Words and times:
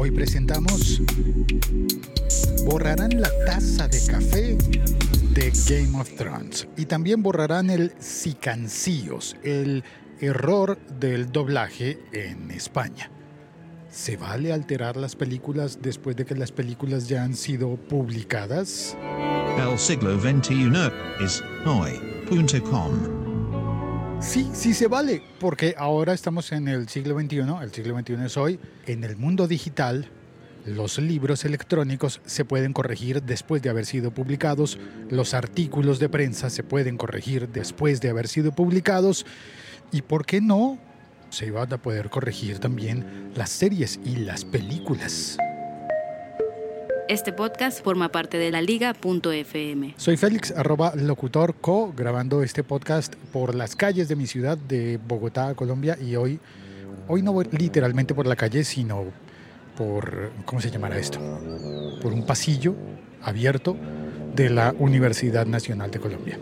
Hoy 0.00 0.12
presentamos 0.12 1.02
Borrarán 2.64 3.20
la 3.20 3.30
taza 3.44 3.88
de 3.88 3.98
café 4.06 4.56
de 5.34 5.52
Game 5.68 6.00
of 6.00 6.08
Thrones 6.14 6.68
y 6.76 6.86
también 6.86 7.20
borrarán 7.20 7.68
el 7.68 7.92
sicancillos, 7.98 9.34
el 9.42 9.82
error 10.20 10.78
del 11.00 11.32
doblaje 11.32 11.98
en 12.12 12.52
España. 12.52 13.10
¿Se 13.90 14.16
vale 14.16 14.52
alterar 14.52 14.96
las 14.96 15.16
películas 15.16 15.80
después 15.82 16.14
de 16.14 16.24
que 16.24 16.36
las 16.36 16.52
películas 16.52 17.08
ya 17.08 17.24
han 17.24 17.34
sido 17.34 17.74
publicadas? 17.76 18.96
El 19.58 19.78
siglo 19.80 20.16
XXI 20.20 20.70
es 21.24 21.42
hoy.com. 21.66 23.27
Sí, 24.20 24.50
sí 24.52 24.74
se 24.74 24.88
vale, 24.88 25.22
porque 25.38 25.74
ahora 25.78 26.12
estamos 26.12 26.50
en 26.52 26.66
el 26.66 26.88
siglo 26.88 27.18
XXI, 27.18 27.38
el 27.62 27.72
siglo 27.72 27.98
XXI 27.98 28.14
es 28.24 28.36
hoy, 28.36 28.58
en 28.86 29.04
el 29.04 29.16
mundo 29.16 29.46
digital, 29.46 30.08
los 30.66 30.98
libros 30.98 31.44
electrónicos 31.44 32.20
se 32.26 32.44
pueden 32.44 32.72
corregir 32.72 33.22
después 33.22 33.62
de 33.62 33.70
haber 33.70 33.86
sido 33.86 34.10
publicados, 34.10 34.78
los 35.08 35.34
artículos 35.34 36.00
de 36.00 36.08
prensa 36.08 36.50
se 36.50 36.64
pueden 36.64 36.96
corregir 36.96 37.48
después 37.48 38.00
de 38.00 38.10
haber 38.10 38.26
sido 38.26 38.50
publicados, 38.52 39.24
y 39.92 40.02
por 40.02 40.26
qué 40.26 40.40
no, 40.40 40.78
se 41.30 41.50
van 41.52 41.72
a 41.72 41.78
poder 41.78 42.10
corregir 42.10 42.58
también 42.58 43.32
las 43.36 43.50
series 43.50 44.00
y 44.04 44.16
las 44.16 44.44
películas. 44.44 45.38
Este 47.08 47.32
podcast 47.32 47.82
forma 47.82 48.10
parte 48.10 48.36
de 48.36 48.50
la 48.50 48.60
liga.fm. 48.60 49.94
Soy 49.96 50.18
Félix, 50.18 50.50
arroba 50.50 50.92
locutor 50.94 51.54
co, 51.58 51.90
grabando 51.96 52.42
este 52.42 52.62
podcast 52.62 53.14
por 53.32 53.54
las 53.54 53.74
calles 53.74 54.08
de 54.08 54.14
mi 54.14 54.26
ciudad 54.26 54.58
de 54.58 54.98
Bogotá, 54.98 55.54
Colombia, 55.54 55.96
y 55.98 56.16
hoy, 56.16 56.38
hoy 57.08 57.22
no 57.22 57.32
voy 57.32 57.46
literalmente 57.50 58.12
por 58.12 58.26
la 58.26 58.36
calle, 58.36 58.62
sino 58.62 59.06
por, 59.74 60.32
¿cómo 60.44 60.60
se 60.60 60.70
llamará 60.70 60.98
esto? 60.98 61.18
Por 62.02 62.12
un 62.12 62.26
pasillo 62.26 62.74
abierto 63.22 63.74
de 64.36 64.50
la 64.50 64.74
Universidad 64.78 65.46
Nacional 65.46 65.90
de 65.90 66.00
Colombia. 66.00 66.38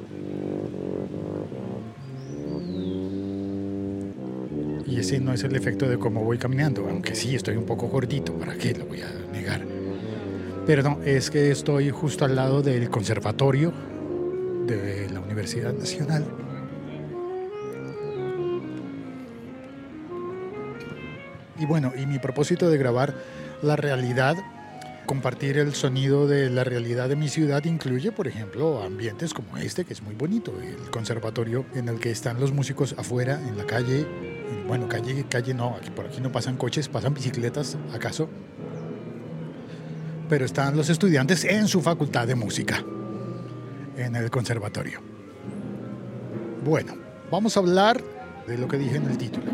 Y 4.85 4.99
ese 4.99 5.21
no 5.21 5.33
es 5.33 5.45
el 5.45 5.55
efecto 5.55 5.89
de 5.89 5.97
cómo 5.97 6.25
voy 6.25 6.39
caminando, 6.39 6.89
aunque 6.91 7.15
sí 7.15 7.37
estoy 7.37 7.57
un 7.57 7.67
poco 7.67 7.87
gordito, 7.87 8.33
¿para 8.33 8.57
qué 8.57 8.75
lo 8.75 8.87
voy 8.87 9.03
a 9.03 9.33
negar? 9.33 9.76
Pero 10.67 10.83
no, 10.83 11.01
es 11.05 11.31
que 11.31 11.53
estoy 11.53 11.91
justo 11.91 12.25
al 12.25 12.35
lado 12.35 12.61
del 12.61 12.91
conservatorio 12.91 13.73
de 14.67 15.09
la 15.11 15.21
Universidad 15.21 15.73
Nacional. 15.73 16.25
Y 21.59 21.65
bueno, 21.67 21.93
y 21.97 22.07
mi 22.07 22.19
propósito 22.19 22.69
de 22.69 22.77
grabar 22.79 23.15
la 23.63 23.77
realidad, 23.77 24.37
compartir 25.07 25.57
el 25.59 25.73
sonido 25.75 26.27
de 26.27 26.51
la 26.51 26.65
realidad 26.65 27.09
de 27.09 27.17
mi 27.17 27.29
ciudad 27.29 27.65
incluye, 27.65 28.11
por 28.11 28.27
ejemplo, 28.27 28.83
ambientes 28.83 29.33
como 29.33 29.57
este, 29.57 29.85
que 29.85 29.93
es 29.93 30.03
muy 30.03 30.17
bonito, 30.17 30.53
el 30.61 30.91
conservatorio 30.91 31.65
en 31.75 31.89
el 31.89 32.01
que 32.01 32.11
están 32.11 32.41
los 32.41 32.53
músicos 32.53 32.95
afuera, 32.99 33.41
en 33.49 33.57
la 33.57 33.65
calle, 33.65 34.05
bueno, 34.67 34.89
calle, 34.89 35.25
calle 35.31 35.55
no, 35.55 35.77
por 35.95 36.07
aquí 36.07 36.21
no 36.21 36.33
pasan 36.33 36.57
coches, 36.57 36.89
pasan 36.89 37.15
bicicletas, 37.15 37.79
acaso, 37.95 38.29
pero 40.29 40.45
están 40.45 40.77
los 40.77 40.89
estudiantes 40.91 41.45
en 41.45 41.69
su 41.69 41.81
facultad 41.81 42.27
de 42.27 42.35
música, 42.35 42.83
en 43.97 44.17
el 44.17 44.31
conservatorio. 44.31 45.01
Bueno, 46.65 46.95
vamos 47.31 47.57
a 47.57 47.61
hablar 47.61 48.03
de 48.47 48.59
lo 48.59 48.69
que 48.69 48.79
dije 48.79 48.97
en 48.97 49.07
el 49.07 49.19
título. 49.19 49.47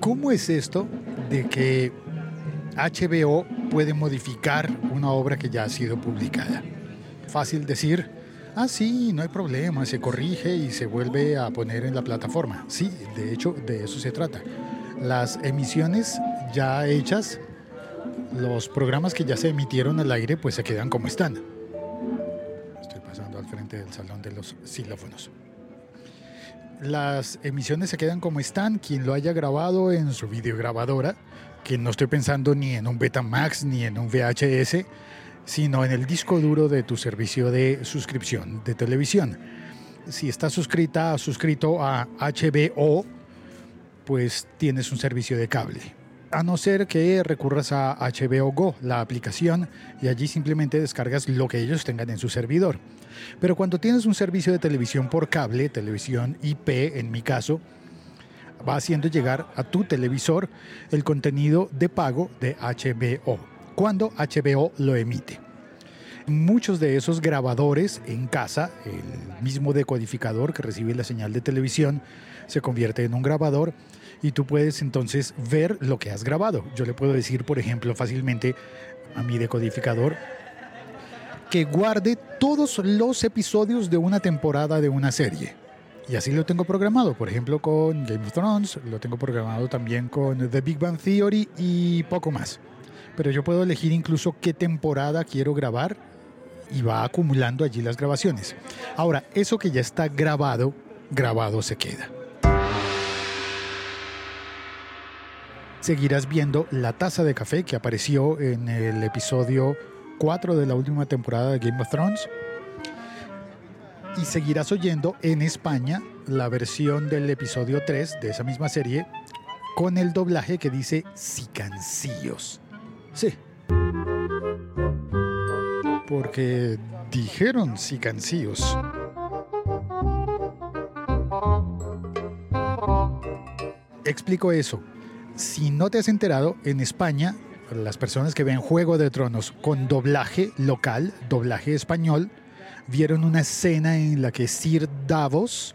¿Cómo 0.00 0.30
es 0.30 0.48
esto 0.48 0.86
de 1.30 1.48
que 1.48 1.92
HBO 2.76 3.46
puede 3.70 3.94
modificar 3.94 4.70
una 4.92 5.10
obra 5.10 5.36
que 5.36 5.50
ya 5.50 5.64
ha 5.64 5.68
sido 5.68 5.96
publicada? 5.96 6.62
Fácil 7.26 7.66
decir, 7.66 8.10
ah, 8.54 8.68
sí, 8.68 9.12
no 9.12 9.22
hay 9.22 9.28
problema, 9.28 9.86
se 9.86 10.00
corrige 10.00 10.54
y 10.54 10.70
se 10.70 10.86
vuelve 10.86 11.36
a 11.36 11.50
poner 11.50 11.84
en 11.86 11.94
la 11.94 12.02
plataforma. 12.02 12.64
Sí, 12.68 12.90
de 13.16 13.32
hecho, 13.32 13.54
de 13.66 13.84
eso 13.84 13.98
se 13.98 14.12
trata. 14.12 14.42
Las 15.00 15.38
emisiones 15.42 16.20
ya 16.52 16.86
hechas 16.86 17.40
los 18.34 18.68
programas 18.68 19.14
que 19.14 19.24
ya 19.24 19.36
se 19.36 19.48
emitieron 19.48 20.00
al 20.00 20.10
aire 20.10 20.36
pues 20.36 20.56
se 20.56 20.64
quedan 20.64 20.90
como 20.90 21.06
están. 21.06 21.40
Estoy 22.80 23.00
pasando 23.00 23.38
al 23.38 23.46
frente 23.46 23.78
del 23.78 23.92
salón 23.92 24.20
de 24.22 24.32
los 24.32 24.56
xilófonos. 24.64 25.30
Las 26.80 27.38
emisiones 27.44 27.90
se 27.90 27.96
quedan 27.96 28.20
como 28.20 28.40
están, 28.40 28.78
quien 28.78 29.06
lo 29.06 29.14
haya 29.14 29.32
grabado 29.32 29.92
en 29.92 30.12
su 30.12 30.26
videograbadora, 30.28 31.14
que 31.62 31.78
no 31.78 31.90
estoy 31.90 32.08
pensando 32.08 32.54
ni 32.54 32.74
en 32.74 32.88
un 32.88 32.98
Betamax 32.98 33.64
ni 33.64 33.84
en 33.84 33.98
un 33.98 34.08
VHS, 34.08 34.84
sino 35.44 35.84
en 35.84 35.92
el 35.92 36.04
disco 36.04 36.40
duro 36.40 36.68
de 36.68 36.82
tu 36.82 36.96
servicio 36.96 37.50
de 37.50 37.84
suscripción 37.84 38.62
de 38.64 38.74
televisión. 38.74 39.38
Si 40.08 40.28
estás 40.28 40.52
suscrita, 40.52 41.16
suscrito 41.16 41.82
a 41.82 42.08
HBO, 42.18 43.06
pues 44.04 44.48
tienes 44.58 44.90
un 44.90 44.98
servicio 44.98 45.38
de 45.38 45.48
cable 45.48 46.03
a 46.34 46.42
no 46.42 46.56
ser 46.56 46.88
que 46.88 47.22
recurras 47.22 47.70
a 47.70 47.96
HBO 48.00 48.50
Go, 48.50 48.74
la 48.82 49.00
aplicación, 49.00 49.68
y 50.02 50.08
allí 50.08 50.26
simplemente 50.26 50.80
descargas 50.80 51.28
lo 51.28 51.46
que 51.46 51.60
ellos 51.60 51.84
tengan 51.84 52.10
en 52.10 52.18
su 52.18 52.28
servidor. 52.28 52.80
Pero 53.40 53.54
cuando 53.54 53.78
tienes 53.78 54.04
un 54.04 54.16
servicio 54.16 54.52
de 54.52 54.58
televisión 54.58 55.08
por 55.08 55.28
cable, 55.28 55.68
televisión 55.68 56.36
IP 56.42 56.96
en 56.96 57.12
mi 57.12 57.22
caso, 57.22 57.60
va 58.68 58.74
haciendo 58.74 59.06
llegar 59.06 59.46
a 59.54 59.62
tu 59.62 59.84
televisor 59.84 60.48
el 60.90 61.04
contenido 61.04 61.68
de 61.70 61.88
pago 61.88 62.28
de 62.40 62.56
HBO, 62.56 63.38
cuando 63.76 64.10
HBO 64.18 64.72
lo 64.76 64.96
emite. 64.96 65.38
Muchos 66.26 66.80
de 66.80 66.96
esos 66.96 67.20
grabadores 67.20 68.02
en 68.06 68.26
casa, 68.26 68.72
el 68.86 69.42
mismo 69.44 69.72
decodificador 69.72 70.52
que 70.52 70.62
recibe 70.62 70.96
la 70.96 71.04
señal 71.04 71.32
de 71.32 71.42
televisión, 71.42 72.02
se 72.48 72.60
convierte 72.60 73.04
en 73.04 73.14
un 73.14 73.22
grabador 73.22 73.72
y 74.24 74.32
tú 74.32 74.46
puedes 74.46 74.80
entonces 74.80 75.34
ver 75.50 75.76
lo 75.80 75.98
que 75.98 76.10
has 76.10 76.24
grabado. 76.24 76.64
Yo 76.74 76.86
le 76.86 76.94
puedo 76.94 77.12
decir, 77.12 77.44
por 77.44 77.58
ejemplo, 77.58 77.94
fácilmente 77.94 78.56
a 79.14 79.22
mi 79.22 79.36
decodificador 79.36 80.16
que 81.50 81.64
guarde 81.64 82.16
todos 82.40 82.78
los 82.78 83.22
episodios 83.22 83.90
de 83.90 83.98
una 83.98 84.20
temporada 84.20 84.80
de 84.80 84.88
una 84.88 85.12
serie. 85.12 85.54
Y 86.08 86.16
así 86.16 86.32
lo 86.32 86.46
tengo 86.46 86.64
programado, 86.64 87.12
por 87.12 87.28
ejemplo 87.28 87.58
con 87.58 88.06
Game 88.06 88.26
of 88.26 88.32
Thrones, 88.32 88.78
lo 88.86 88.98
tengo 88.98 89.18
programado 89.18 89.68
también 89.68 90.08
con 90.08 90.48
The 90.50 90.62
Big 90.62 90.78
Bang 90.78 90.98
Theory 90.98 91.46
y 91.58 92.02
poco 92.04 92.30
más. 92.30 92.60
Pero 93.18 93.30
yo 93.30 93.44
puedo 93.44 93.62
elegir 93.62 93.92
incluso 93.92 94.34
qué 94.40 94.54
temporada 94.54 95.22
quiero 95.24 95.52
grabar 95.52 95.98
y 96.72 96.80
va 96.80 97.04
acumulando 97.04 97.62
allí 97.62 97.82
las 97.82 97.98
grabaciones. 97.98 98.56
Ahora, 98.96 99.24
eso 99.34 99.58
que 99.58 99.70
ya 99.70 99.82
está 99.82 100.08
grabado, 100.08 100.72
grabado 101.10 101.60
se 101.60 101.76
queda. 101.76 102.08
Seguirás 105.84 106.26
viendo 106.26 106.66
la 106.70 106.94
taza 106.94 107.24
de 107.24 107.34
café 107.34 107.62
que 107.62 107.76
apareció 107.76 108.40
en 108.40 108.70
el 108.70 109.02
episodio 109.02 109.76
4 110.18 110.56
de 110.56 110.64
la 110.64 110.74
última 110.74 111.04
temporada 111.04 111.52
de 111.52 111.58
Game 111.58 111.78
of 111.78 111.90
Thrones. 111.90 112.26
Y 114.16 114.24
seguirás 114.24 114.72
oyendo 114.72 115.14
en 115.20 115.42
España 115.42 116.02
la 116.26 116.48
versión 116.48 117.10
del 117.10 117.28
episodio 117.28 117.82
3 117.84 118.16
de 118.22 118.30
esa 118.30 118.44
misma 118.44 118.70
serie 118.70 119.06
con 119.76 119.98
el 119.98 120.14
doblaje 120.14 120.56
que 120.56 120.70
dice 120.70 121.04
Sicancillos. 121.12 122.62
Sí. 123.12 123.34
Porque 126.08 126.78
dijeron 127.10 127.76
Sicancillos. 127.76 128.78
Explico 134.06 134.50
eso 134.50 134.82
si 135.36 135.70
no 135.70 135.90
te 135.90 135.98
has 135.98 136.08
enterado, 136.08 136.56
en 136.64 136.80
España, 136.80 137.34
las 137.72 137.98
personas 137.98 138.34
que 138.34 138.44
ven 138.44 138.60
Juego 138.60 138.98
de 138.98 139.10
Tronos 139.10 139.52
con 139.62 139.88
doblaje 139.88 140.52
local, 140.58 141.12
doblaje 141.28 141.74
español, 141.74 142.30
vieron 142.86 143.24
una 143.24 143.40
escena 143.40 143.96
en 143.96 144.22
la 144.22 144.30
que 144.30 144.46
Sir 144.46 144.88
Davos, 145.06 145.74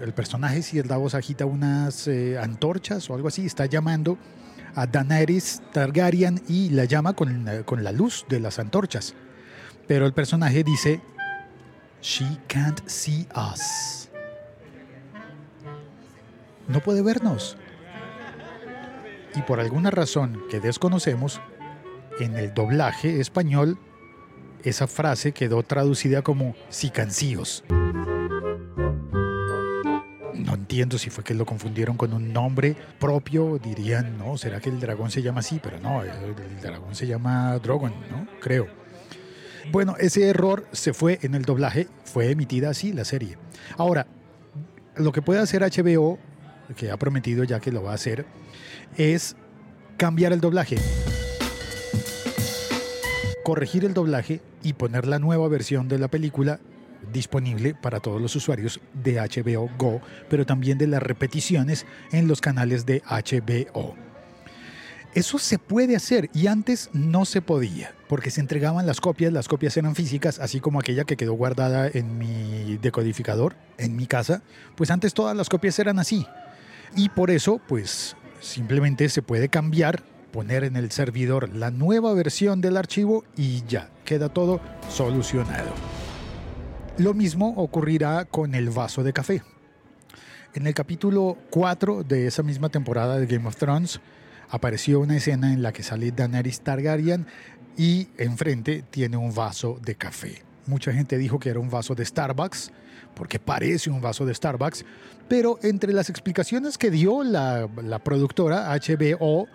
el 0.00 0.12
personaje 0.12 0.62
Sir 0.62 0.86
Davos 0.86 1.14
agita 1.14 1.44
unas 1.44 2.06
eh, 2.06 2.38
antorchas 2.38 3.10
o 3.10 3.14
algo 3.14 3.28
así, 3.28 3.46
está 3.46 3.66
llamando 3.66 4.16
a 4.76 4.86
Daenerys 4.86 5.62
Targaryen 5.72 6.40
y 6.46 6.70
la 6.70 6.84
llama 6.84 7.14
con, 7.14 7.44
con 7.64 7.82
la 7.82 7.90
luz 7.90 8.24
de 8.28 8.38
las 8.38 8.60
antorchas. 8.60 9.14
Pero 9.88 10.06
el 10.06 10.12
personaje 10.12 10.62
dice, 10.62 11.00
She 12.00 12.38
can't 12.46 12.80
see 12.86 13.26
us. 13.34 14.08
No 16.68 16.80
puede 16.80 17.02
vernos 17.02 17.56
y 19.34 19.42
por 19.42 19.60
alguna 19.60 19.90
razón 19.90 20.42
que 20.50 20.60
desconocemos, 20.60 21.40
en 22.18 22.36
el 22.36 22.52
doblaje 22.52 23.20
español 23.20 23.78
esa 24.64 24.86
frase 24.86 25.32
quedó 25.32 25.62
traducida 25.62 26.22
como 26.22 26.54
sicancíos. 26.68 27.64
No 30.34 30.54
entiendo 30.54 30.98
si 30.98 31.10
fue 31.10 31.24
que 31.24 31.34
lo 31.34 31.46
confundieron 31.46 31.96
con 31.96 32.12
un 32.12 32.32
nombre 32.32 32.76
propio, 32.98 33.58
dirían, 33.58 34.18
no, 34.18 34.36
¿será 34.36 34.60
que 34.60 34.70
el 34.70 34.80
dragón 34.80 35.10
se 35.10 35.22
llama 35.22 35.40
así? 35.40 35.60
Pero 35.62 35.78
no, 35.80 36.02
el, 36.02 36.10
el 36.10 36.60
dragón 36.60 36.94
se 36.94 37.06
llama 37.06 37.58
Drogon, 37.58 37.92
¿no? 38.10 38.26
Creo. 38.40 38.66
Bueno, 39.70 39.96
ese 39.98 40.28
error 40.28 40.66
se 40.72 40.92
fue 40.92 41.18
en 41.22 41.34
el 41.34 41.42
doblaje, 41.42 41.88
fue 42.04 42.30
emitida 42.30 42.70
así 42.70 42.92
la 42.92 43.04
serie. 43.04 43.36
Ahora, 43.76 44.06
lo 44.96 45.12
que 45.12 45.22
puede 45.22 45.40
hacer 45.40 45.62
HBO, 45.62 46.18
que 46.76 46.90
ha 46.90 46.96
prometido 46.96 47.44
ya 47.44 47.60
que 47.60 47.72
lo 47.72 47.82
va 47.82 47.92
a 47.92 47.94
hacer, 47.94 48.26
es 48.96 49.36
cambiar 49.96 50.32
el 50.32 50.40
doblaje. 50.40 50.76
Corregir 53.44 53.84
el 53.84 53.94
doblaje 53.94 54.40
y 54.62 54.74
poner 54.74 55.06
la 55.06 55.18
nueva 55.18 55.48
versión 55.48 55.88
de 55.88 55.98
la 55.98 56.08
película 56.08 56.60
disponible 57.12 57.74
para 57.74 58.00
todos 58.00 58.20
los 58.20 58.36
usuarios 58.36 58.80
de 58.92 59.14
HBO 59.14 59.70
Go, 59.78 60.00
pero 60.28 60.46
también 60.46 60.78
de 60.78 60.86
las 60.86 61.02
repeticiones 61.02 61.86
en 62.12 62.28
los 62.28 62.40
canales 62.40 62.86
de 62.86 63.02
HBO. 63.02 63.96
Eso 65.12 65.40
se 65.40 65.58
puede 65.58 65.96
hacer 65.96 66.30
y 66.32 66.46
antes 66.46 66.88
no 66.92 67.24
se 67.24 67.42
podía, 67.42 67.92
porque 68.08 68.30
se 68.30 68.40
entregaban 68.40 68.86
las 68.86 69.00
copias, 69.00 69.32
las 69.32 69.48
copias 69.48 69.76
eran 69.76 69.96
físicas, 69.96 70.38
así 70.38 70.60
como 70.60 70.78
aquella 70.78 71.02
que 71.02 71.16
quedó 71.16 71.32
guardada 71.32 71.90
en 71.92 72.16
mi 72.16 72.78
decodificador, 72.80 73.56
en 73.76 73.96
mi 73.96 74.06
casa, 74.06 74.42
pues 74.76 74.92
antes 74.92 75.12
todas 75.12 75.36
las 75.36 75.48
copias 75.48 75.80
eran 75.80 75.98
así. 75.98 76.26
Y 76.96 77.08
por 77.10 77.30
eso, 77.30 77.60
pues 77.68 78.16
simplemente 78.40 79.08
se 79.08 79.22
puede 79.22 79.48
cambiar, 79.48 80.02
poner 80.32 80.64
en 80.64 80.76
el 80.76 80.90
servidor 80.90 81.54
la 81.54 81.70
nueva 81.70 82.14
versión 82.14 82.60
del 82.60 82.76
archivo 82.76 83.24
y 83.36 83.64
ya, 83.66 83.90
queda 84.04 84.28
todo 84.28 84.60
solucionado. 84.88 85.70
Lo 86.98 87.14
mismo 87.14 87.54
ocurrirá 87.56 88.24
con 88.24 88.54
el 88.54 88.70
vaso 88.70 89.02
de 89.02 89.12
café. 89.12 89.42
En 90.52 90.66
el 90.66 90.74
capítulo 90.74 91.38
4 91.50 92.02
de 92.02 92.26
esa 92.26 92.42
misma 92.42 92.68
temporada 92.68 93.18
de 93.18 93.26
Game 93.26 93.46
of 93.46 93.56
Thrones, 93.56 94.00
apareció 94.48 95.00
una 95.00 95.16
escena 95.16 95.52
en 95.52 95.62
la 95.62 95.72
que 95.72 95.84
sale 95.84 96.10
Daenerys 96.10 96.60
Targaryen 96.62 97.26
y 97.76 98.08
enfrente 98.18 98.82
tiene 98.90 99.16
un 99.16 99.32
vaso 99.32 99.78
de 99.80 99.94
café. 99.94 100.42
Mucha 100.66 100.92
gente 100.92 101.18
dijo 101.18 101.38
que 101.38 101.50
era 101.50 101.60
un 101.60 101.70
vaso 101.70 101.94
de 101.94 102.04
Starbucks, 102.04 102.72
porque 103.14 103.38
parece 103.38 103.90
un 103.90 104.00
vaso 104.00 104.24
de 104.24 104.34
Starbucks, 104.34 104.84
pero 105.28 105.58
entre 105.62 105.92
las 105.92 106.10
explicaciones 106.10 106.76
que 106.76 106.90
dio 106.90 107.22
la, 107.22 107.68
productora 108.02 108.74
HBO, 108.74 109.48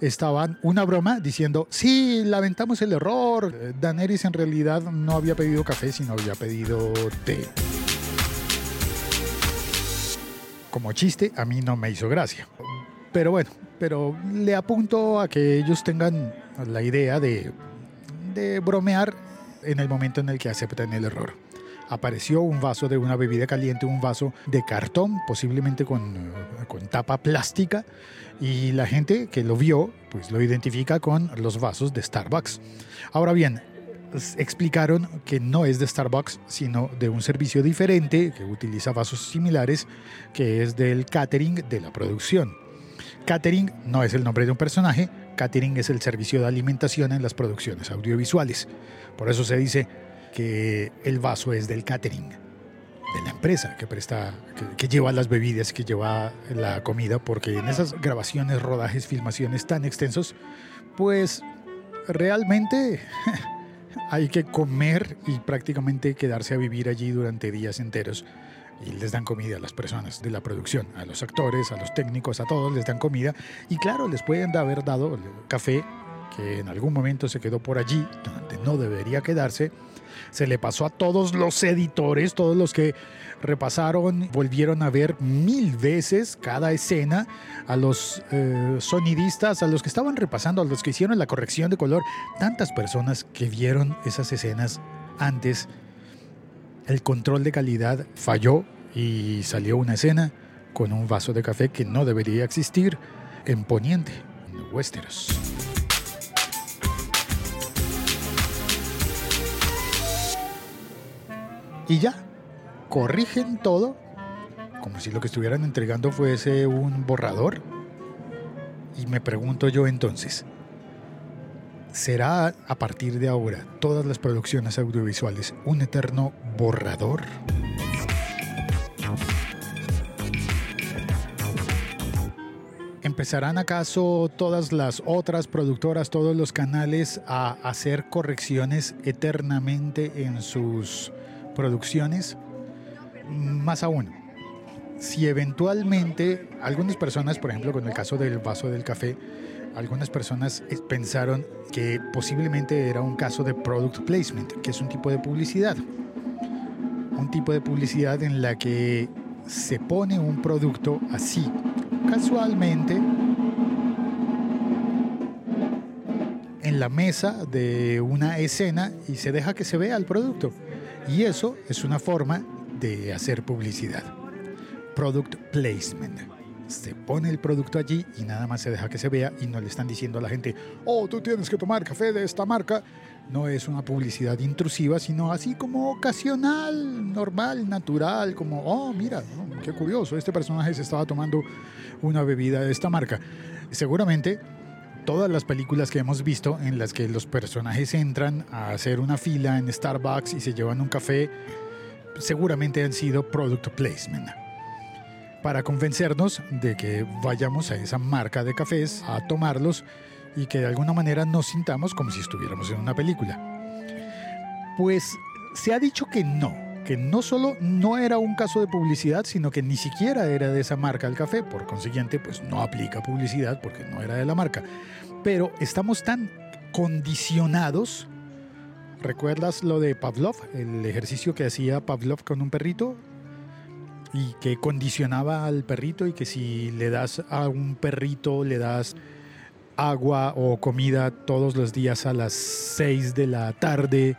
estaban 0.00 0.58
una 0.62 0.84
broma 0.84 1.20
diciendo, 1.20 1.66
sí, 1.70 2.22
lamentamos 2.24 2.82
el 2.82 2.92
error, 2.92 3.74
Daenerys 3.80 4.24
en 4.24 4.32
realidad 4.32 4.82
no 4.82 5.12
había 5.12 5.34
pedido 5.34 5.64
café, 5.64 5.92
sino 5.92 6.12
había 6.12 6.34
pedido 6.34 6.92
té. 7.24 7.48
Como 10.70 10.92
chiste, 10.92 11.32
a 11.36 11.44
mí 11.44 11.60
no 11.60 11.76
me 11.76 11.90
hizo 11.90 12.08
gracia. 12.08 12.48
Pero 13.12 13.30
bueno, 13.30 13.48
pero 13.78 14.16
le 14.32 14.54
apunto 14.54 15.20
a 15.20 15.28
que 15.28 15.58
ellos 15.58 15.84
tengan 15.84 16.34
la 16.66 16.82
idea 16.82 17.20
de, 17.20 17.52
de 18.34 18.60
bromear 18.60 19.14
en 19.62 19.78
el 19.78 19.88
momento 19.88 20.20
en 20.20 20.28
el 20.28 20.38
que 20.38 20.48
aceptan 20.48 20.92
el 20.92 21.04
error. 21.04 21.43
Apareció 21.88 22.40
un 22.40 22.60
vaso 22.60 22.88
de 22.88 22.96
una 22.96 23.16
bebida 23.16 23.46
caliente, 23.46 23.86
un 23.86 24.00
vaso 24.00 24.32
de 24.46 24.64
cartón, 24.64 25.18
posiblemente 25.26 25.84
con, 25.84 26.32
con 26.68 26.86
tapa 26.88 27.18
plástica, 27.18 27.84
y 28.40 28.72
la 28.72 28.86
gente 28.86 29.28
que 29.28 29.44
lo 29.44 29.56
vio, 29.56 29.92
pues 30.10 30.30
lo 30.30 30.40
identifica 30.40 31.00
con 31.00 31.30
los 31.36 31.60
vasos 31.60 31.92
de 31.92 32.02
Starbucks. 32.02 32.60
Ahora 33.12 33.32
bien, 33.32 33.60
explicaron 34.36 35.22
que 35.24 35.40
no 35.40 35.64
es 35.64 35.78
de 35.78 35.86
Starbucks, 35.86 36.40
sino 36.46 36.90
de 36.98 37.08
un 37.08 37.22
servicio 37.22 37.62
diferente 37.62 38.32
que 38.36 38.44
utiliza 38.44 38.92
vasos 38.92 39.28
similares, 39.28 39.86
que 40.32 40.62
es 40.62 40.76
del 40.76 41.06
catering 41.06 41.64
de 41.68 41.80
la 41.80 41.92
producción. 41.92 42.56
Catering 43.26 43.72
no 43.86 44.02
es 44.02 44.14
el 44.14 44.22
nombre 44.22 44.44
de 44.44 44.52
un 44.52 44.56
personaje, 44.56 45.08
catering 45.36 45.76
es 45.78 45.90
el 45.90 46.00
servicio 46.00 46.40
de 46.40 46.46
alimentación 46.46 47.12
en 47.12 47.22
las 47.22 47.34
producciones 47.34 47.90
audiovisuales. 47.90 48.68
Por 49.16 49.30
eso 49.30 49.44
se 49.44 49.56
dice 49.56 49.88
que 50.34 50.92
el 51.04 51.20
vaso 51.20 51.52
es 51.52 51.68
del 51.68 51.84
catering, 51.84 52.28
de 52.28 53.22
la 53.24 53.30
empresa 53.30 53.76
que 53.76 53.86
presta, 53.86 54.34
que, 54.56 54.76
que, 54.76 54.88
lleva 54.88 55.12
las 55.12 55.28
bebidas, 55.28 55.72
que 55.72 55.84
lleva 55.84 56.32
la 56.54 56.82
comida, 56.82 57.18
porque 57.18 57.56
en 57.56 57.68
esas 57.68 57.98
grabaciones, 58.00 58.60
rodajes, 58.60 59.06
filmaciones 59.06 59.66
tan 59.66 59.84
extensos, 59.84 60.34
pues 60.96 61.42
realmente 62.08 63.00
hay 64.10 64.28
que 64.28 64.44
comer 64.44 65.16
y 65.26 65.38
prácticamente 65.38 66.14
quedarse 66.14 66.54
a 66.54 66.56
vivir 66.56 66.88
allí 66.88 67.10
durante 67.12 67.50
días 67.50 67.80
enteros 67.80 68.24
y 68.84 68.90
les 68.90 69.12
dan 69.12 69.24
comida 69.24 69.56
a 69.56 69.60
las 69.60 69.72
personas 69.72 70.20
de 70.20 70.30
la 70.30 70.40
producción, 70.40 70.88
a 70.96 71.04
los 71.04 71.22
actores, 71.22 71.70
a 71.72 71.76
los 71.76 71.94
técnicos, 71.94 72.40
a 72.40 72.44
todos 72.44 72.72
les 72.72 72.84
dan 72.84 72.98
comida 72.98 73.34
y 73.68 73.76
claro, 73.76 74.08
les 74.08 74.22
pueden 74.22 74.56
haber 74.56 74.84
dado 74.84 75.18
café 75.48 75.84
que 76.36 76.58
en 76.58 76.68
algún 76.68 76.92
momento 76.92 77.28
se 77.28 77.40
quedó 77.40 77.60
por 77.60 77.78
allí, 77.78 78.06
donde 78.24 78.58
no 78.64 78.76
debería 78.76 79.20
quedarse. 79.20 79.70
Se 80.30 80.46
le 80.46 80.58
pasó 80.58 80.86
a 80.86 80.90
todos 80.90 81.34
los 81.34 81.62
editores, 81.62 82.34
todos 82.34 82.56
los 82.56 82.72
que 82.72 82.94
repasaron, 83.42 84.28
volvieron 84.32 84.82
a 84.82 84.90
ver 84.90 85.20
mil 85.20 85.76
veces 85.76 86.36
cada 86.40 86.72
escena, 86.72 87.26
a 87.66 87.76
los 87.76 88.22
eh, 88.30 88.76
sonidistas, 88.78 89.62
a 89.62 89.66
los 89.66 89.82
que 89.82 89.88
estaban 89.88 90.16
repasando, 90.16 90.62
a 90.62 90.64
los 90.64 90.82
que 90.82 90.90
hicieron 90.90 91.18
la 91.18 91.26
corrección 91.26 91.70
de 91.70 91.76
color, 91.76 92.02
tantas 92.38 92.72
personas 92.72 93.24
que 93.32 93.48
vieron 93.48 93.96
esas 94.04 94.32
escenas 94.32 94.80
antes 95.18 95.68
el 96.86 97.02
control 97.02 97.44
de 97.44 97.52
calidad 97.52 98.06
falló 98.14 98.64
y 98.94 99.42
salió 99.42 99.76
una 99.76 99.94
escena 99.94 100.32
con 100.72 100.92
un 100.92 101.06
vaso 101.06 101.32
de 101.32 101.42
café 101.42 101.68
que 101.68 101.84
no 101.84 102.04
debería 102.04 102.44
existir 102.44 102.98
en 103.46 103.64
Poniente, 103.64 104.12
en 104.52 104.74
Westeros. 104.74 105.53
Y 111.88 111.98
ya, 111.98 112.14
corrigen 112.88 113.58
todo, 113.58 113.96
como 114.82 115.00
si 115.00 115.10
lo 115.10 115.20
que 115.20 115.26
estuvieran 115.26 115.64
entregando 115.64 116.12
fuese 116.12 116.66
un 116.66 117.06
borrador. 117.06 117.62
Y 118.96 119.06
me 119.06 119.20
pregunto 119.20 119.68
yo 119.68 119.86
entonces, 119.86 120.46
¿Será 121.94 122.52
a 122.66 122.74
partir 122.74 123.20
de 123.20 123.28
ahora 123.28 123.64
todas 123.78 124.04
las 124.04 124.18
producciones 124.18 124.80
audiovisuales 124.80 125.54
un 125.64 125.80
eterno 125.80 126.32
borrador? 126.58 127.22
¿Empezarán 133.02 133.58
acaso 133.58 134.28
todas 134.36 134.72
las 134.72 135.04
otras 135.06 135.46
productoras, 135.46 136.10
todos 136.10 136.34
los 136.34 136.52
canales 136.52 137.20
a 137.28 137.58
hacer 137.62 138.08
correcciones 138.10 138.96
eternamente 139.04 140.24
en 140.24 140.42
sus 140.42 141.12
producciones? 141.54 142.36
Más 143.28 143.82
aún, 143.82 144.10
si 144.98 145.26
eventualmente 145.26 146.48
algunas 146.62 146.96
personas, 146.96 147.38
por 147.38 147.50
ejemplo 147.50 147.72
con 147.72 147.86
el 147.86 147.94
caso 147.94 148.16
del 148.16 148.38
vaso 148.38 148.70
del 148.70 148.84
café, 148.84 149.16
algunas 149.74 150.08
personas 150.08 150.62
pensaron 150.88 151.44
que 151.72 152.00
posiblemente 152.12 152.88
era 152.88 153.00
un 153.00 153.16
caso 153.16 153.42
de 153.42 153.54
product 153.54 154.00
placement, 154.04 154.52
que 154.62 154.70
es 154.70 154.80
un 154.80 154.88
tipo 154.88 155.10
de 155.10 155.18
publicidad. 155.18 155.76
Un 155.76 157.30
tipo 157.30 157.52
de 157.52 157.60
publicidad 157.60 158.22
en 158.22 158.40
la 158.40 158.56
que 158.56 159.08
se 159.46 159.78
pone 159.78 160.18
un 160.18 160.42
producto 160.42 161.00
así, 161.10 161.50
casualmente, 162.08 163.00
en 166.62 166.80
la 166.80 166.88
mesa 166.88 167.44
de 167.44 168.00
una 168.00 168.38
escena 168.38 168.92
y 169.08 169.16
se 169.16 169.32
deja 169.32 169.54
que 169.54 169.64
se 169.64 169.76
vea 169.76 169.96
el 169.96 170.04
producto. 170.04 170.52
Y 171.08 171.22
eso 171.22 171.56
es 171.68 171.84
una 171.84 171.98
forma 171.98 172.42
de 172.80 173.12
hacer 173.12 173.42
publicidad. 173.42 174.02
Product 174.94 175.34
placement 175.52 176.34
se 176.66 176.94
pone 176.94 177.28
el 177.28 177.38
producto 177.38 177.78
allí 177.78 178.04
y 178.18 178.22
nada 178.22 178.46
más 178.46 178.62
se 178.62 178.70
deja 178.70 178.88
que 178.88 178.98
se 178.98 179.08
vea 179.08 179.32
y 179.40 179.46
no 179.46 179.60
le 179.60 179.66
están 179.66 179.86
diciendo 179.86 180.18
a 180.18 180.22
la 180.22 180.28
gente, 180.28 180.54
oh, 180.84 181.06
tú 181.08 181.20
tienes 181.20 181.50
que 181.50 181.58
tomar 181.58 181.84
café 181.84 182.12
de 182.12 182.24
esta 182.24 182.46
marca. 182.46 182.82
No 183.30 183.48
es 183.48 183.68
una 183.68 183.82
publicidad 183.82 184.38
intrusiva, 184.38 184.98
sino 184.98 185.32
así 185.32 185.54
como 185.54 185.90
ocasional, 185.90 187.12
normal, 187.12 187.68
natural, 187.68 188.34
como, 188.34 188.62
oh, 188.64 188.92
mira, 188.92 189.22
qué 189.62 189.72
curioso, 189.72 190.16
este 190.16 190.32
personaje 190.32 190.74
se 190.74 190.82
estaba 190.82 191.06
tomando 191.06 191.40
una 192.02 192.22
bebida 192.22 192.60
de 192.60 192.70
esta 192.70 192.90
marca. 192.90 193.18
Seguramente 193.70 194.40
todas 195.04 195.30
las 195.30 195.44
películas 195.44 195.90
que 195.90 195.98
hemos 195.98 196.24
visto 196.24 196.58
en 196.60 196.78
las 196.78 196.92
que 196.92 197.08
los 197.08 197.26
personajes 197.26 197.94
entran 197.94 198.46
a 198.50 198.70
hacer 198.70 199.00
una 199.00 199.16
fila 199.16 199.58
en 199.58 199.72
Starbucks 199.72 200.34
y 200.34 200.40
se 200.40 200.54
llevan 200.54 200.80
un 200.80 200.88
café, 200.88 201.30
seguramente 202.18 202.82
han 202.82 202.92
sido 202.92 203.30
product 203.30 203.68
placement 203.68 204.28
para 205.42 205.62
convencernos 205.62 206.40
de 206.50 206.74
que 206.74 207.06
vayamos 207.22 207.70
a 207.70 207.76
esa 207.76 207.98
marca 207.98 208.42
de 208.44 208.54
cafés 208.54 209.04
a 209.06 209.26
tomarlos 209.26 209.84
y 210.36 210.46
que 210.46 210.58
de 210.60 210.66
alguna 210.66 210.94
manera 210.94 211.26
nos 211.26 211.46
sintamos 211.46 211.94
como 211.94 212.10
si 212.10 212.20
estuviéramos 212.20 212.70
en 212.70 212.80
una 212.80 212.94
película. 212.94 213.38
Pues 214.78 215.04
se 215.54 215.74
ha 215.74 215.78
dicho 215.78 216.06
que 216.06 216.24
no, 216.24 216.56
que 216.84 216.96
no 216.96 217.22
solo 217.22 217.56
no 217.60 217.98
era 217.98 218.18
un 218.18 218.34
caso 218.34 218.60
de 218.60 218.66
publicidad, 218.66 219.24
sino 219.24 219.50
que 219.50 219.62
ni 219.62 219.76
siquiera 219.76 220.26
era 220.26 220.48
de 220.48 220.60
esa 220.60 220.76
marca 220.76 221.06
el 221.06 221.14
café, 221.14 221.42
por 221.42 221.66
consiguiente, 221.66 222.18
pues 222.18 222.42
no 222.42 222.60
aplica 222.60 223.02
publicidad 223.02 223.60
porque 223.60 223.84
no 223.84 224.02
era 224.02 224.14
de 224.16 224.24
la 224.24 224.34
marca. 224.34 224.62
Pero 225.22 225.52
estamos 225.60 226.02
tan 226.04 226.30
condicionados. 226.72 228.06
¿Recuerdas 229.02 229.62
lo 229.62 229.80
de 229.80 229.94
Pavlov? 229.94 230.36
El 230.54 230.84
ejercicio 230.86 231.34
que 231.34 231.46
hacía 231.46 231.84
Pavlov 231.84 232.24
con 232.24 232.40
un 232.40 232.50
perrito 232.50 232.96
y 234.12 234.34
que 234.40 234.56
condicionaba 234.56 235.46
al 235.46 235.64
perrito 235.64 236.06
y 236.06 236.12
que 236.12 236.24
si 236.24 236.70
le 236.70 236.90
das 236.90 237.22
a 237.30 237.48
un 237.48 237.74
perrito, 237.74 238.44
le 238.44 238.58
das 238.58 238.94
agua 239.76 240.34
o 240.36 240.58
comida 240.58 241.10
todos 241.10 241.56
los 241.56 241.72
días 241.72 242.06
a 242.06 242.12
las 242.12 242.32
6 242.32 243.14
de 243.14 243.26
la 243.26 243.52
tarde, 243.52 244.16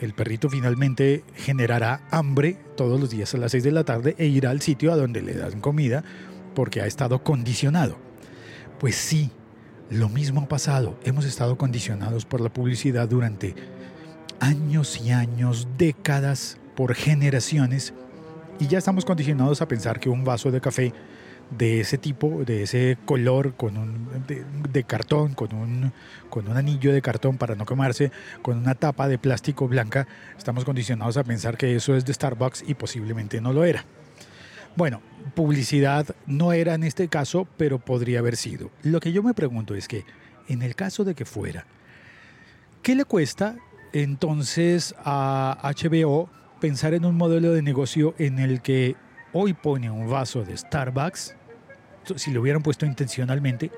el 0.00 0.12
perrito 0.12 0.48
finalmente 0.48 1.24
generará 1.34 2.02
hambre 2.10 2.58
todos 2.76 3.00
los 3.00 3.10
días 3.10 3.34
a 3.34 3.38
las 3.38 3.52
6 3.52 3.64
de 3.64 3.72
la 3.72 3.84
tarde 3.84 4.14
e 4.18 4.26
irá 4.26 4.50
al 4.50 4.60
sitio 4.60 4.92
a 4.92 4.96
donde 4.96 5.22
le 5.22 5.34
dan 5.34 5.60
comida 5.60 6.04
porque 6.54 6.80
ha 6.80 6.86
estado 6.86 7.22
condicionado. 7.22 7.96
Pues 8.78 8.96
sí, 8.96 9.30
lo 9.90 10.08
mismo 10.08 10.42
ha 10.42 10.48
pasado. 10.48 10.98
Hemos 11.04 11.24
estado 11.24 11.56
condicionados 11.56 12.24
por 12.24 12.40
la 12.40 12.52
publicidad 12.52 13.08
durante 13.08 13.54
años 14.40 15.00
y 15.00 15.10
años, 15.10 15.68
décadas, 15.78 16.58
por 16.74 16.94
generaciones, 16.94 17.94
y 18.58 18.66
ya 18.66 18.78
estamos 18.78 19.04
condicionados 19.04 19.62
a 19.62 19.68
pensar 19.68 20.00
que 20.00 20.08
un 20.08 20.24
vaso 20.24 20.50
de 20.50 20.60
café 20.60 20.92
de 21.50 21.80
ese 21.80 21.98
tipo, 21.98 22.44
de 22.44 22.62
ese 22.62 22.98
color, 23.04 23.54
con 23.54 23.76
un, 23.76 24.08
de, 24.72 24.84
cartón, 24.84 25.34
con 25.34 25.54
un, 25.54 25.92
con 26.28 26.48
un 26.48 26.56
anillo 26.56 26.92
de 26.92 27.02
cartón 27.02 27.38
para 27.38 27.54
no 27.54 27.66
quemarse, 27.66 28.10
con 28.42 28.58
una 28.58 28.74
tapa 28.74 29.08
de 29.08 29.18
plástico 29.18 29.68
blanca, 29.68 30.06
estamos 30.36 30.64
condicionados 30.64 31.16
a 31.16 31.24
pensar 31.24 31.56
que 31.56 31.76
eso 31.76 31.94
es 31.96 32.04
de 32.04 32.14
Starbucks 32.14 32.64
y 32.66 32.74
posiblemente 32.74 33.40
no 33.40 33.52
lo 33.52 33.64
era. 33.64 33.84
Bueno, 34.76 35.00
publicidad 35.34 36.06
no 36.26 36.52
era 36.52 36.74
en 36.74 36.82
este 36.82 37.08
caso, 37.08 37.48
pero 37.56 37.78
podría 37.78 38.18
haber 38.18 38.36
sido. 38.36 38.70
Lo 38.82 39.00
que 39.00 39.12
yo 39.12 39.22
me 39.22 39.32
pregunto 39.32 39.74
es 39.74 39.88
que, 39.88 40.04
en 40.48 40.62
el 40.62 40.74
caso 40.74 41.04
de 41.04 41.14
que 41.14 41.24
fuera, 41.24 41.66
¿qué 42.82 42.94
le 42.94 43.04
cuesta 43.04 43.56
entonces 43.92 44.94
a 44.98 45.58
HBO 45.62 46.28
pensar 46.60 46.94
en 46.94 47.04
un 47.04 47.16
modelo 47.16 47.52
de 47.52 47.62
negocio 47.62 48.14
en 48.18 48.38
el 48.38 48.60
que 48.60 48.96
hoy 49.38 49.52
pone 49.52 49.90
un 49.90 50.08
vaso 50.08 50.44
de 50.44 50.56
Starbucks, 50.56 51.34
si 52.16 52.30
lo 52.30 52.40
hubieran 52.40 52.62
puesto 52.62 52.86
intencionalmente, 52.86 53.70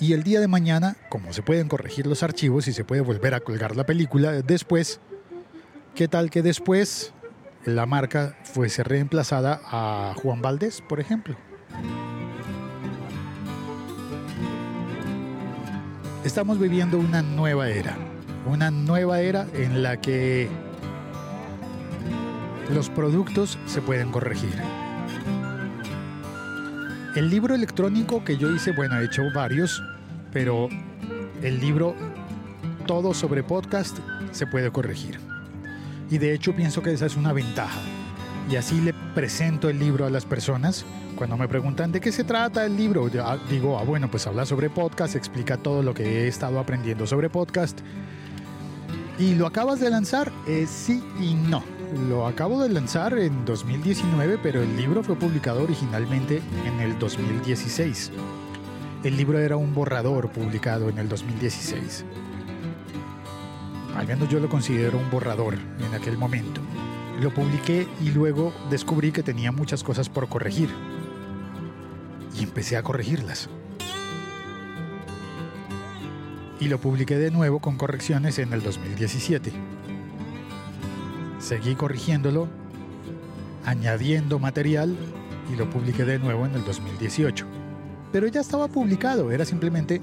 y 0.00 0.14
el 0.14 0.22
día 0.22 0.40
de 0.40 0.48
mañana, 0.48 0.96
como 1.10 1.32
se 1.32 1.42
pueden 1.42 1.68
corregir 1.68 2.06
los 2.06 2.22
archivos 2.22 2.66
y 2.68 2.72
se 2.72 2.84
puede 2.84 3.02
volver 3.02 3.34
a 3.34 3.40
colgar 3.40 3.76
la 3.76 3.84
película 3.84 4.32
después, 4.32 4.98
¿qué 5.94 6.08
tal 6.08 6.30
que 6.30 6.42
después 6.42 7.12
la 7.66 7.84
marca 7.84 8.36
fuese 8.44 8.82
reemplazada 8.82 9.60
a 9.64 10.14
Juan 10.16 10.40
Valdés, 10.40 10.80
por 10.80 10.98
ejemplo? 10.98 11.36
Estamos 16.24 16.58
viviendo 16.58 16.98
una 16.98 17.20
nueva 17.20 17.68
era, 17.68 17.96
una 18.46 18.70
nueva 18.70 19.20
era 19.20 19.46
en 19.52 19.82
la 19.82 20.00
que 20.00 20.48
los 22.70 22.88
productos 22.88 23.58
se 23.66 23.82
pueden 23.82 24.10
corregir. 24.10 24.54
El 27.14 27.30
libro 27.30 27.54
electrónico 27.54 28.24
que 28.24 28.36
yo 28.36 28.50
hice, 28.50 28.72
bueno, 28.72 28.98
he 28.98 29.04
hecho 29.04 29.22
varios, 29.34 29.82
pero 30.32 30.68
el 31.42 31.60
libro 31.60 31.94
todo 32.86 33.14
sobre 33.14 33.42
podcast 33.42 33.98
se 34.32 34.46
puede 34.46 34.70
corregir. 34.70 35.20
Y 36.10 36.18
de 36.18 36.34
hecho 36.34 36.54
pienso 36.54 36.82
que 36.82 36.92
esa 36.92 37.06
es 37.06 37.16
una 37.16 37.32
ventaja. 37.32 37.80
Y 38.50 38.56
así 38.56 38.80
le 38.80 38.92
presento 39.14 39.70
el 39.70 39.78
libro 39.78 40.04
a 40.04 40.10
las 40.10 40.24
personas. 40.24 40.84
Cuando 41.16 41.36
me 41.36 41.48
preguntan 41.48 41.92
de 41.92 42.00
qué 42.00 42.12
se 42.12 42.24
trata 42.24 42.66
el 42.66 42.76
libro, 42.76 43.08
digo, 43.48 43.78
ah, 43.78 43.84
bueno, 43.84 44.10
pues 44.10 44.26
habla 44.26 44.44
sobre 44.44 44.68
podcast, 44.68 45.14
explica 45.14 45.56
todo 45.56 45.82
lo 45.82 45.94
que 45.94 46.24
he 46.24 46.28
estado 46.28 46.58
aprendiendo 46.58 47.06
sobre 47.06 47.30
podcast. 47.30 47.80
¿Y 49.18 49.34
lo 49.36 49.46
acabas 49.46 49.78
de 49.78 49.90
lanzar? 49.90 50.32
Eh, 50.48 50.66
sí 50.68 51.02
y 51.20 51.34
no. 51.34 51.73
Lo 51.92 52.26
acabo 52.26 52.62
de 52.62 52.70
lanzar 52.70 53.16
en 53.18 53.44
2019, 53.44 54.38
pero 54.42 54.62
el 54.62 54.76
libro 54.76 55.02
fue 55.02 55.16
publicado 55.16 55.62
originalmente 55.62 56.40
en 56.64 56.80
el 56.80 56.98
2016. 56.98 58.10
El 59.04 59.16
libro 59.16 59.38
era 59.38 59.56
un 59.56 59.74
borrador 59.74 60.30
publicado 60.30 60.88
en 60.88 60.98
el 60.98 61.08
2016. 61.08 62.04
Al 63.96 64.06
menos 64.06 64.28
yo 64.28 64.40
lo 64.40 64.48
considero 64.48 64.98
un 64.98 65.10
borrador 65.10 65.54
en 65.54 65.94
aquel 65.94 66.18
momento. 66.18 66.60
Lo 67.20 67.32
publiqué 67.32 67.86
y 68.00 68.10
luego 68.10 68.52
descubrí 68.70 69.12
que 69.12 69.22
tenía 69.22 69.52
muchas 69.52 69.84
cosas 69.84 70.08
por 70.08 70.28
corregir. 70.28 70.68
Y 72.38 72.42
empecé 72.42 72.76
a 72.76 72.82
corregirlas. 72.82 73.48
Y 76.58 76.68
lo 76.68 76.80
publiqué 76.80 77.18
de 77.18 77.30
nuevo 77.30 77.60
con 77.60 77.76
correcciones 77.76 78.38
en 78.38 78.52
el 78.52 78.62
2017. 78.62 79.52
Seguí 81.44 81.74
corrigiéndolo, 81.74 82.48
añadiendo 83.66 84.38
material 84.38 84.96
y 85.52 85.56
lo 85.56 85.68
publiqué 85.68 86.06
de 86.06 86.18
nuevo 86.18 86.46
en 86.46 86.54
el 86.54 86.64
2018. 86.64 87.44
Pero 88.10 88.26
ya 88.28 88.40
estaba 88.40 88.66
publicado, 88.66 89.30
era 89.30 89.44
simplemente 89.44 90.00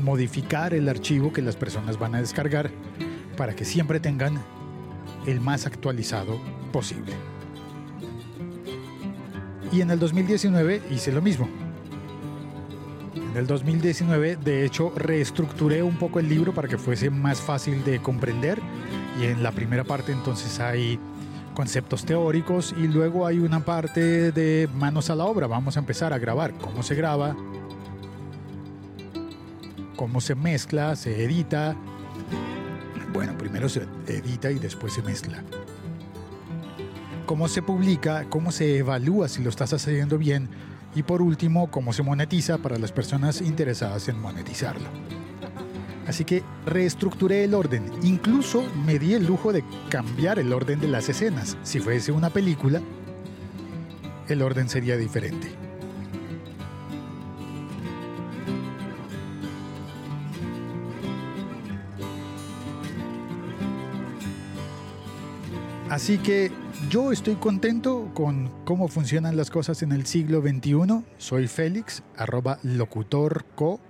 modificar 0.00 0.74
el 0.74 0.88
archivo 0.88 1.32
que 1.32 1.40
las 1.40 1.54
personas 1.54 2.00
van 2.00 2.16
a 2.16 2.20
descargar 2.20 2.72
para 3.36 3.54
que 3.54 3.64
siempre 3.64 4.00
tengan 4.00 4.42
el 5.24 5.40
más 5.40 5.66
actualizado 5.66 6.40
posible. 6.72 7.12
Y 9.70 9.82
en 9.82 9.92
el 9.92 10.00
2019 10.00 10.82
hice 10.90 11.12
lo 11.12 11.22
mismo. 11.22 11.48
En 13.14 13.36
el 13.36 13.46
2019, 13.46 14.34
de 14.34 14.64
hecho, 14.64 14.92
reestructuré 14.96 15.84
un 15.84 15.96
poco 15.96 16.18
el 16.18 16.28
libro 16.28 16.52
para 16.52 16.66
que 16.66 16.76
fuese 16.76 17.08
más 17.08 17.40
fácil 17.40 17.84
de 17.84 18.02
comprender 18.02 18.60
y 19.20 19.26
en 19.26 19.42
la 19.42 19.52
primera 19.52 19.84
parte 19.84 20.12
entonces 20.12 20.60
hay 20.60 20.98
conceptos 21.54 22.04
teóricos 22.04 22.74
y 22.76 22.88
luego 22.88 23.26
hay 23.26 23.38
una 23.38 23.60
parte 23.64 24.32
de 24.32 24.68
manos 24.74 25.10
a 25.10 25.14
la 25.14 25.24
obra. 25.24 25.46
Vamos 25.46 25.76
a 25.76 25.80
empezar 25.80 26.12
a 26.12 26.18
grabar 26.18 26.54
cómo 26.54 26.82
se 26.82 26.94
graba, 26.94 27.36
cómo 29.96 30.20
se 30.20 30.34
mezcla, 30.34 30.96
se 30.96 31.24
edita. 31.24 31.76
Bueno, 33.12 33.36
primero 33.36 33.68
se 33.68 33.86
edita 34.06 34.50
y 34.50 34.58
después 34.58 34.94
se 34.94 35.02
mezcla. 35.02 35.42
Cómo 37.26 37.48
se 37.48 37.62
publica, 37.62 38.26
cómo 38.28 38.50
se 38.50 38.78
evalúa 38.78 39.28
si 39.28 39.42
lo 39.42 39.50
estás 39.50 39.72
haciendo 39.72 40.18
bien 40.18 40.48
y 40.94 41.02
por 41.02 41.22
último, 41.22 41.70
cómo 41.70 41.92
se 41.92 42.02
monetiza 42.02 42.58
para 42.58 42.78
las 42.78 42.92
personas 42.92 43.40
interesadas 43.40 44.08
en 44.08 44.20
monetizarlo. 44.20 44.88
Así 46.12 46.26
que 46.26 46.42
reestructuré 46.66 47.42
el 47.42 47.54
orden. 47.54 47.90
Incluso 48.02 48.62
me 48.84 48.98
di 48.98 49.14
el 49.14 49.26
lujo 49.26 49.50
de 49.50 49.64
cambiar 49.88 50.38
el 50.38 50.52
orden 50.52 50.78
de 50.78 50.86
las 50.86 51.08
escenas. 51.08 51.56
Si 51.62 51.80
fuese 51.80 52.12
una 52.12 52.28
película, 52.28 52.82
el 54.28 54.42
orden 54.42 54.68
sería 54.68 54.98
diferente. 54.98 55.48
Así 65.88 66.18
que 66.18 66.52
yo 66.90 67.10
estoy 67.10 67.36
contento 67.36 68.10
con 68.12 68.50
cómo 68.66 68.88
funcionan 68.88 69.38
las 69.38 69.48
cosas 69.48 69.82
en 69.82 69.92
el 69.92 70.04
siglo 70.04 70.42
XXI. 70.42 71.04
Soy 71.16 71.48
Félix, 71.48 72.02
arroba 72.18 72.58
locutorco, 72.62 73.80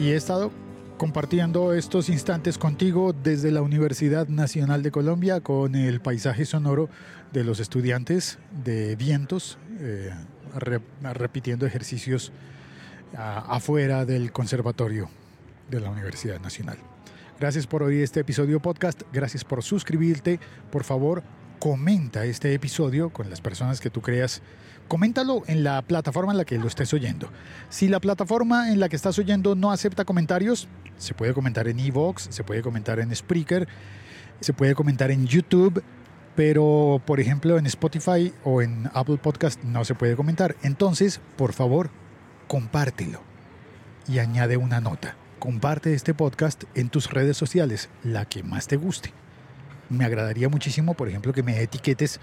y 0.00 0.08
he 0.08 0.16
estado 0.16 0.50
compartiendo 0.96 1.74
estos 1.74 2.08
instantes 2.08 2.58
contigo 2.58 3.12
desde 3.12 3.50
la 3.50 3.62
Universidad 3.62 4.28
Nacional 4.28 4.82
de 4.82 4.90
Colombia 4.90 5.40
con 5.40 5.74
el 5.74 6.00
paisaje 6.00 6.44
sonoro 6.44 6.88
de 7.32 7.44
los 7.44 7.60
estudiantes 7.60 8.38
de 8.64 8.96
vientos, 8.96 9.58
eh, 9.80 10.10
repitiendo 11.02 11.66
ejercicios 11.66 12.32
afuera 13.14 14.04
del 14.04 14.32
conservatorio 14.32 15.08
de 15.70 15.80
la 15.80 15.90
Universidad 15.90 16.40
Nacional. 16.40 16.78
Gracias 17.38 17.66
por 17.66 17.82
oír 17.82 18.02
este 18.02 18.20
episodio 18.20 18.60
podcast, 18.60 19.02
gracias 19.12 19.44
por 19.44 19.62
suscribirte, 19.62 20.40
por 20.70 20.84
favor 20.84 21.22
comenta 21.58 22.24
este 22.24 22.54
episodio 22.54 23.10
con 23.10 23.30
las 23.30 23.40
personas 23.40 23.80
que 23.80 23.90
tú 23.90 24.02
creas 24.02 24.42
coméntalo 24.88 25.42
en 25.46 25.64
la 25.64 25.82
plataforma 25.82 26.32
en 26.32 26.38
la 26.38 26.44
que 26.44 26.58
lo 26.58 26.66
estés 26.66 26.92
oyendo. 26.94 27.30
Si 27.68 27.88
la 27.88 28.00
plataforma 28.00 28.70
en 28.70 28.80
la 28.80 28.88
que 28.88 28.96
estás 28.96 29.18
oyendo 29.18 29.54
no 29.54 29.72
acepta 29.72 30.04
comentarios, 30.04 30.68
se 30.96 31.14
puede 31.14 31.34
comentar 31.34 31.68
en 31.68 31.78
Evox, 31.78 32.28
se 32.30 32.44
puede 32.44 32.62
comentar 32.62 33.00
en 33.00 33.14
Spreaker, 33.14 33.68
se 34.40 34.52
puede 34.52 34.74
comentar 34.74 35.10
en 35.10 35.26
YouTube, 35.26 35.82
pero 36.34 37.00
por 37.04 37.20
ejemplo 37.20 37.58
en 37.58 37.66
Spotify 37.66 38.32
o 38.44 38.62
en 38.62 38.90
Apple 38.94 39.18
Podcast 39.18 39.62
no 39.64 39.84
se 39.84 39.94
puede 39.94 40.16
comentar. 40.16 40.56
Entonces, 40.62 41.20
por 41.36 41.52
favor, 41.52 41.90
compártelo 42.46 43.20
y 44.08 44.18
añade 44.18 44.56
una 44.56 44.80
nota. 44.80 45.16
Comparte 45.38 45.94
este 45.94 46.14
podcast 46.14 46.64
en 46.74 46.88
tus 46.88 47.10
redes 47.10 47.36
sociales, 47.36 47.90
la 48.02 48.24
que 48.24 48.42
más 48.42 48.68
te 48.68 48.76
guste. 48.76 49.12
Me 49.88 50.04
agradaría 50.04 50.48
muchísimo, 50.48 50.94
por 50.94 51.08
ejemplo, 51.08 51.32
que 51.32 51.42
me 51.42 51.60
etiquetes 51.62 52.20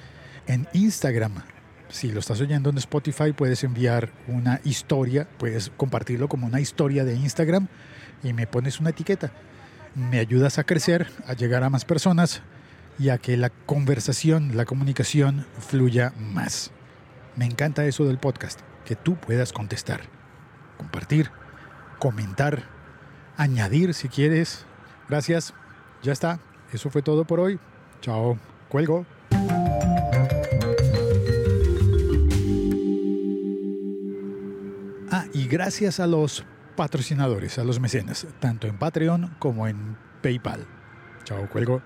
en 0.47 0.67
Instagram. 0.73 1.43
Si 1.89 2.11
lo 2.11 2.19
estás 2.19 2.41
oyendo 2.41 2.69
en 2.69 2.77
Spotify, 2.77 3.33
puedes 3.33 3.63
enviar 3.63 4.09
una 4.27 4.59
historia, 4.63 5.27
puedes 5.37 5.71
compartirlo 5.77 6.27
como 6.27 6.47
una 6.47 6.59
historia 6.59 7.05
de 7.05 7.15
Instagram 7.15 7.67
y 8.23 8.33
me 8.33 8.47
pones 8.47 8.79
una 8.79 8.89
etiqueta. 8.89 9.31
Me 9.95 10.19
ayudas 10.19 10.57
a 10.57 10.63
crecer, 10.63 11.07
a 11.27 11.33
llegar 11.33 11.63
a 11.63 11.69
más 11.69 11.85
personas 11.85 12.41
y 12.99 13.09
a 13.09 13.17
que 13.17 13.37
la 13.37 13.49
conversación, 13.49 14.57
la 14.57 14.65
comunicación 14.65 15.45
fluya 15.59 16.13
más. 16.17 16.71
Me 17.35 17.45
encanta 17.45 17.85
eso 17.85 18.05
del 18.05 18.17
podcast, 18.17 18.59
que 18.85 18.95
tú 18.95 19.15
puedas 19.15 19.53
contestar, 19.53 20.01
compartir, 20.77 21.29
comentar, 21.99 22.63
añadir 23.37 23.93
si 23.93 24.09
quieres. 24.09 24.65
Gracias, 25.09 25.53
ya 26.01 26.11
está. 26.11 26.39
Eso 26.73 26.89
fue 26.89 27.03
todo 27.03 27.23
por 27.23 27.39
hoy. 27.39 27.59
Chao, 28.01 28.37
cuelgo. 28.67 29.05
Ah, 35.11 35.25
y 35.33 35.47
gracias 35.47 35.99
a 35.99 36.07
los 36.07 36.43
patrocinadores, 36.75 37.59
a 37.59 37.63
los 37.63 37.79
mecenas, 37.79 38.25
tanto 38.39 38.65
en 38.65 38.79
Patreon 38.79 39.35
como 39.37 39.67
en 39.67 39.95
PayPal. 40.23 40.65
Chao, 41.23 41.47
cuelgo. 41.49 41.81